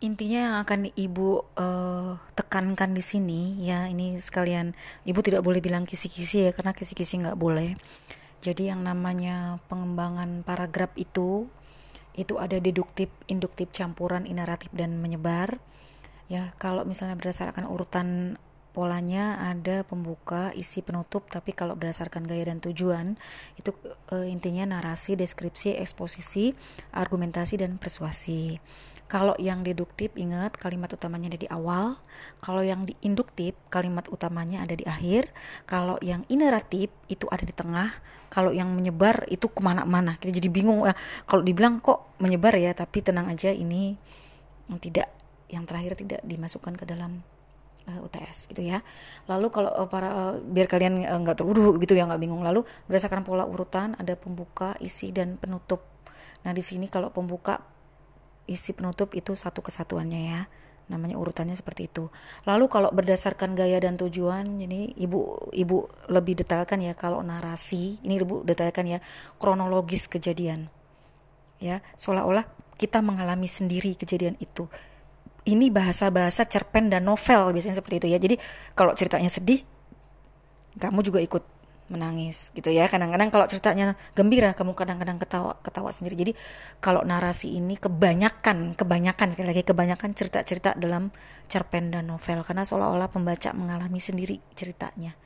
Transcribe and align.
intinya 0.00 0.38
yang 0.40 0.56
akan 0.64 0.80
ibu 0.96 1.44
uh, 1.60 2.16
tekankan 2.32 2.96
di 2.96 3.04
sini 3.04 3.60
ya 3.60 3.84
ini 3.88 4.16
sekalian 4.16 4.72
ibu 5.04 5.20
tidak 5.20 5.44
boleh 5.44 5.60
bilang 5.60 5.84
kisi-kisi 5.84 6.48
ya 6.48 6.52
karena 6.56 6.72
kisi-kisi 6.72 7.20
nggak 7.20 7.36
boleh 7.36 7.76
jadi 8.40 8.72
yang 8.72 8.80
namanya 8.80 9.60
pengembangan 9.68 10.40
paragraf 10.40 10.96
itu 10.96 11.52
itu 12.18 12.36
ada 12.36 12.58
deduktif, 12.58 13.08
induktif, 13.30 13.70
campuran, 13.70 14.26
ineratif 14.26 14.72
dan 14.74 14.98
menyebar. 14.98 15.62
Ya, 16.30 16.54
kalau 16.58 16.86
misalnya 16.86 17.18
berdasarkan 17.18 17.66
urutan 17.66 18.38
polanya 18.70 19.38
ada 19.42 19.82
pembuka, 19.82 20.54
isi, 20.54 20.80
penutup, 20.80 21.26
tapi 21.26 21.50
kalau 21.50 21.74
berdasarkan 21.74 22.26
gaya 22.26 22.50
dan 22.50 22.62
tujuan 22.62 23.18
itu 23.58 23.74
e, 24.10 24.30
intinya 24.30 24.78
narasi, 24.78 25.18
deskripsi, 25.18 25.74
eksposisi, 25.78 26.54
argumentasi 26.94 27.58
dan 27.58 27.76
persuasi. 27.76 28.62
Kalau 29.10 29.34
yang 29.42 29.66
deduktif 29.66 30.14
ingat 30.14 30.54
kalimat 30.54 30.86
utamanya 30.94 31.34
ada 31.34 31.40
di 31.42 31.50
awal, 31.50 31.98
kalau 32.38 32.62
yang 32.62 32.86
di 32.86 32.94
induktif 33.02 33.58
kalimat 33.66 34.06
utamanya 34.06 34.62
ada 34.62 34.78
di 34.78 34.86
akhir, 34.86 35.34
kalau 35.66 35.98
yang 35.98 36.22
ineratif 36.30 36.94
itu 37.10 37.26
ada 37.26 37.42
di 37.42 37.50
tengah, 37.50 37.90
kalau 38.30 38.54
yang 38.54 38.70
menyebar 38.70 39.26
itu 39.26 39.50
ke 39.50 39.58
mana-mana. 39.58 40.14
Kita 40.14 40.30
jadi 40.30 40.46
bingung 40.46 40.86
ya. 40.86 40.94
Kalau 41.26 41.42
dibilang 41.42 41.82
kok 41.82 42.14
menyebar 42.22 42.54
ya, 42.54 42.70
tapi 42.70 43.02
tenang 43.02 43.26
aja 43.26 43.50
ini 43.50 43.98
yang 44.70 44.78
tidak 44.78 45.10
yang 45.50 45.66
terakhir 45.66 45.98
tidak 45.98 46.22
dimasukkan 46.22 46.78
ke 46.78 46.86
dalam 46.86 47.26
uh, 47.86 47.96
eh, 47.96 47.98
UTS 48.04 48.50
gitu 48.50 48.62
ya. 48.64 48.84
Lalu 49.30 49.48
kalau 49.48 49.70
uh, 49.72 49.88
para 49.88 50.08
uh, 50.10 50.34
biar 50.40 50.66
kalian 50.66 51.00
nggak 51.00 51.36
uh, 51.36 51.38
teruduh 51.38 51.76
gitu 51.80 51.96
ya 51.96 52.04
nggak 52.04 52.20
bingung. 52.20 52.42
Lalu 52.42 52.66
berdasarkan 52.90 53.22
pola 53.22 53.46
urutan 53.46 53.96
ada 53.96 54.16
pembuka, 54.18 54.76
isi 54.82 55.14
dan 55.14 55.40
penutup. 55.40 55.86
Nah 56.44 56.52
di 56.56 56.60
sini 56.64 56.88
kalau 56.88 57.12
pembuka 57.12 57.60
isi 58.50 58.74
penutup 58.74 59.14
itu 59.14 59.38
satu 59.38 59.62
kesatuannya 59.62 60.22
ya 60.26 60.42
namanya 60.90 61.14
urutannya 61.16 61.54
seperti 61.54 61.86
itu. 61.86 62.10
Lalu 62.44 62.66
kalau 62.66 62.90
berdasarkan 62.90 63.54
gaya 63.54 63.78
dan 63.78 63.94
tujuan, 63.94 64.58
ini 64.58 64.90
ibu 64.98 65.38
ibu 65.54 65.86
lebih 66.10 66.42
detailkan 66.42 66.82
ya 66.82 66.98
kalau 66.98 67.22
narasi, 67.22 68.02
ini 68.02 68.18
ibu 68.18 68.42
detailkan 68.42 68.90
ya 68.90 68.98
kronologis 69.38 70.10
kejadian, 70.10 70.66
ya 71.62 71.78
seolah-olah 71.94 72.44
kita 72.74 72.98
mengalami 73.00 73.46
sendiri 73.46 73.94
kejadian 73.94 74.34
itu. 74.42 74.66
Ini 75.48 75.72
bahasa-bahasa 75.72 76.44
cerpen 76.44 76.92
dan 76.92 77.08
novel 77.08 77.56
biasanya 77.56 77.80
seperti 77.80 78.04
itu 78.04 78.08
ya. 78.12 78.18
Jadi 78.20 78.36
kalau 78.76 78.92
ceritanya 78.92 79.32
sedih, 79.32 79.64
kamu 80.76 81.00
juga 81.00 81.20
ikut 81.24 81.44
menangis 81.90 82.54
gitu 82.54 82.70
ya. 82.70 82.86
Kadang-kadang 82.86 83.34
kalau 83.34 83.50
ceritanya 83.50 83.98
gembira 84.14 84.54
kamu 84.54 84.78
kadang-kadang 84.78 85.18
ketawa 85.18 85.58
ketawa 85.60 85.90
sendiri. 85.90 86.14
Jadi 86.16 86.32
kalau 86.78 87.02
narasi 87.02 87.58
ini 87.58 87.74
kebanyakan 87.74 88.78
kebanyakan 88.78 89.34
sekali 89.34 89.48
lagi 89.50 89.66
kebanyakan 89.66 90.14
cerita-cerita 90.14 90.78
dalam 90.78 91.10
cerpen 91.50 91.90
dan 91.90 92.08
novel. 92.08 92.46
Karena 92.46 92.62
seolah-olah 92.62 93.10
pembaca 93.10 93.50
mengalami 93.52 93.98
sendiri 93.98 94.38
ceritanya. 94.54 95.18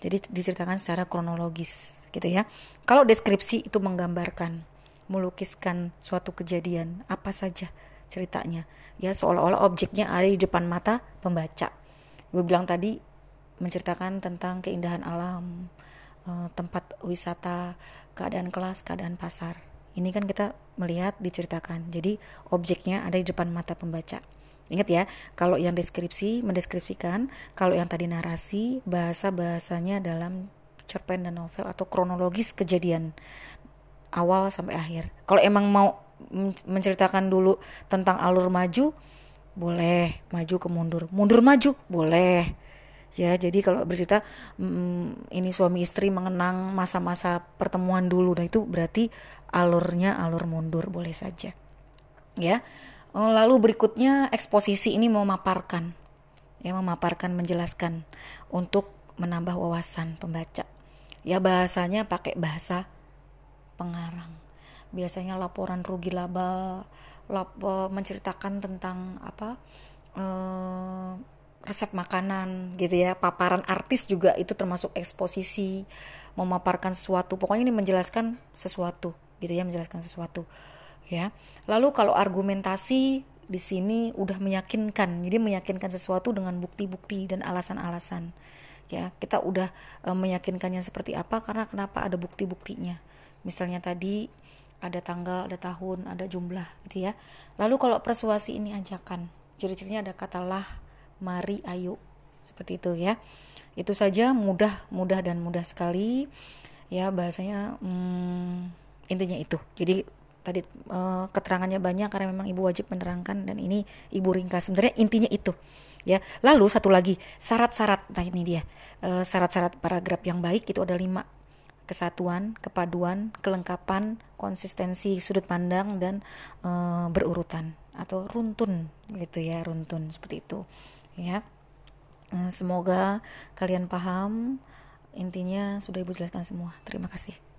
Jadi 0.00 0.28
diceritakan 0.28 0.76
secara 0.76 1.08
kronologis 1.08 1.92
gitu 2.12 2.28
ya. 2.28 2.44
Kalau 2.84 3.08
deskripsi 3.08 3.70
itu 3.70 3.78
menggambarkan 3.80 4.68
melukiskan 5.10 5.90
suatu 5.98 6.30
kejadian 6.30 7.02
apa 7.10 7.34
saja 7.34 7.74
ceritanya 8.10 8.66
ya 8.98 9.14
seolah-olah 9.14 9.62
objeknya 9.62 10.10
ada 10.10 10.26
di 10.26 10.36
depan 10.36 10.66
mata 10.66 11.00
pembaca 11.22 11.70
gue 12.34 12.42
bilang 12.42 12.66
tadi 12.66 12.98
menceritakan 13.60 14.24
tentang 14.24 14.64
keindahan 14.64 15.04
alam 15.04 15.68
uh, 16.24 16.48
tempat 16.56 16.96
wisata, 17.04 17.76
keadaan 18.16 18.48
kelas, 18.48 18.82
keadaan 18.82 19.20
pasar. 19.20 19.60
Ini 19.94 20.10
kan 20.10 20.24
kita 20.24 20.56
melihat 20.80 21.14
diceritakan. 21.20 21.92
Jadi 21.92 22.16
objeknya 22.48 23.04
ada 23.04 23.20
di 23.20 23.26
depan 23.26 23.52
mata 23.52 23.76
pembaca. 23.76 24.24
Ingat 24.70 24.88
ya, 24.88 25.02
kalau 25.34 25.58
yang 25.58 25.74
deskripsi 25.74 26.46
mendeskripsikan, 26.46 27.28
kalau 27.58 27.74
yang 27.74 27.90
tadi 27.90 28.06
narasi 28.06 28.86
bahasa-bahasanya 28.86 29.98
dalam 29.98 30.46
cerpen 30.86 31.26
dan 31.26 31.38
novel 31.38 31.66
atau 31.66 31.86
kronologis 31.86 32.54
kejadian 32.54 33.14
awal 34.14 34.46
sampai 34.54 34.78
akhir. 34.78 35.04
Kalau 35.26 35.42
emang 35.42 35.66
mau 35.66 35.98
menceritakan 36.68 37.32
dulu 37.32 37.56
tentang 37.88 38.20
alur 38.20 38.52
maju, 38.52 38.92
boleh. 39.56 40.20
Maju 40.30 40.54
ke 40.56 40.68
mundur, 40.70 41.02
mundur 41.10 41.40
maju, 41.42 41.74
boleh. 41.90 42.44
Ya 43.18 43.34
jadi 43.34 43.58
kalau 43.58 43.82
bercerita 43.82 44.22
mm, 44.54 45.34
ini 45.34 45.50
suami 45.50 45.82
istri 45.82 46.14
mengenang 46.14 46.70
masa-masa 46.70 47.42
pertemuan 47.58 48.06
dulu. 48.06 48.38
Nah 48.38 48.46
itu 48.46 48.62
berarti 48.62 49.10
alurnya 49.50 50.14
alur 50.14 50.46
mundur 50.46 50.86
boleh 50.86 51.10
saja. 51.10 51.50
Ya. 52.38 52.62
Oh, 53.10 53.26
lalu 53.26 53.58
berikutnya 53.58 54.30
eksposisi 54.30 54.94
ini 54.94 55.10
memaparkan. 55.10 55.98
Ya 56.62 56.70
memaparkan 56.76 57.34
menjelaskan 57.34 58.06
untuk 58.54 58.94
menambah 59.18 59.58
wawasan 59.58 60.14
pembaca. 60.22 60.62
Ya 61.26 61.42
bahasanya 61.42 62.06
pakai 62.06 62.38
bahasa 62.38 62.86
pengarang 63.74 64.49
biasanya 64.90 65.38
laporan 65.38 65.86
rugi 65.86 66.10
laba 66.10 66.82
lap, 67.30 67.54
menceritakan 67.90 68.58
tentang 68.58 69.22
apa 69.22 69.54
eh, 70.18 71.10
resep 71.64 71.90
makanan 71.92 72.74
gitu 72.80 72.96
ya. 72.96 73.14
Paparan 73.14 73.62
artis 73.68 74.08
juga 74.08 74.34
itu 74.36 74.52
termasuk 74.56 74.90
eksposisi 74.96 75.84
memaparkan 76.34 76.96
sesuatu. 76.96 77.36
Pokoknya 77.36 77.68
ini 77.70 77.74
menjelaskan 77.74 78.38
sesuatu 78.56 79.14
gitu 79.40 79.52
ya 79.56 79.64
menjelaskan 79.64 80.04
sesuatu 80.04 80.44
ya. 81.08 81.32
Lalu 81.66 81.92
kalau 81.96 82.12
argumentasi 82.12 83.24
di 83.50 83.58
sini 83.58 84.14
udah 84.14 84.38
meyakinkan 84.38 85.26
jadi 85.26 85.42
meyakinkan 85.42 85.90
sesuatu 85.90 86.30
dengan 86.30 86.54
bukti-bukti 86.62 87.26
dan 87.26 87.42
alasan-alasan 87.42 88.30
ya. 88.92 89.10
Kita 89.18 89.42
udah 89.42 89.72
e, 90.06 90.10
meyakinkannya 90.12 90.84
seperti 90.84 91.16
apa 91.16 91.42
karena 91.42 91.66
kenapa 91.66 92.06
ada 92.06 92.14
bukti-buktinya? 92.20 93.00
Misalnya 93.42 93.80
tadi 93.80 94.28
ada 94.80 95.00
tanggal 95.04 95.46
ada 95.46 95.56
tahun 95.60 96.08
ada 96.08 96.24
jumlah 96.24 96.66
gitu 96.88 97.08
ya. 97.08 97.12
Lalu 97.60 97.76
kalau 97.76 97.96
persuasi 98.00 98.56
ini 98.56 98.72
ajakan 98.72 99.28
ciri-cirinya 99.60 100.00
ada 100.00 100.12
kata 100.16 100.40
lah 100.40 100.64
mari 101.20 101.60
ayo 101.68 102.00
seperti 102.48 102.80
itu 102.80 102.96
ya. 102.96 103.20
Itu 103.76 103.92
saja 103.92 104.32
mudah 104.32 104.84
mudah 104.88 105.20
dan 105.20 105.38
mudah 105.44 105.62
sekali 105.62 106.26
ya 106.88 107.12
bahasanya 107.12 107.76
hmm, 107.78 108.72
intinya 109.12 109.36
itu. 109.36 109.60
Jadi 109.76 110.02
tadi 110.40 110.64
uh, 110.88 111.28
keterangannya 111.28 111.76
banyak 111.76 112.08
karena 112.08 112.32
memang 112.32 112.48
ibu 112.48 112.64
wajib 112.64 112.88
menerangkan 112.88 113.44
dan 113.44 113.60
ini 113.60 113.84
ibu 114.10 114.28
ringkas. 114.32 114.72
Sebenarnya 114.72 114.96
intinya 114.96 115.28
itu 115.28 115.52
ya. 116.08 116.24
Lalu 116.40 116.66
satu 116.72 116.88
lagi 116.88 117.20
syarat-syarat 117.36 118.08
nah 118.16 118.24
ini 118.24 118.40
dia 118.42 118.62
uh, 119.04 119.22
syarat-syarat 119.24 119.76
paragraf 119.76 120.24
yang 120.24 120.40
baik 120.40 120.64
itu 120.72 120.80
ada 120.80 120.96
lima 120.96 121.20
kesatuan 121.90 122.54
kepaduan 122.62 123.34
kelengkapan 123.42 124.22
konsistensi 124.38 125.18
sudut 125.18 125.42
pandang 125.42 125.98
dan 125.98 126.22
uh, 126.62 127.10
berurutan 127.10 127.74
atau 127.98 128.30
runtun 128.30 128.86
gitu 129.10 129.42
ya 129.42 129.66
runtun 129.66 130.14
seperti 130.14 130.46
itu 130.46 130.62
ya. 131.18 131.42
Eh, 132.30 132.50
semoga 132.54 133.26
kalian 133.58 133.90
paham. 133.90 134.62
Intinya 135.18 135.82
sudah 135.82 136.06
ibu 136.06 136.14
jelaskan 136.14 136.46
semua. 136.46 136.70
Terima 136.86 137.10
kasih 137.10 137.49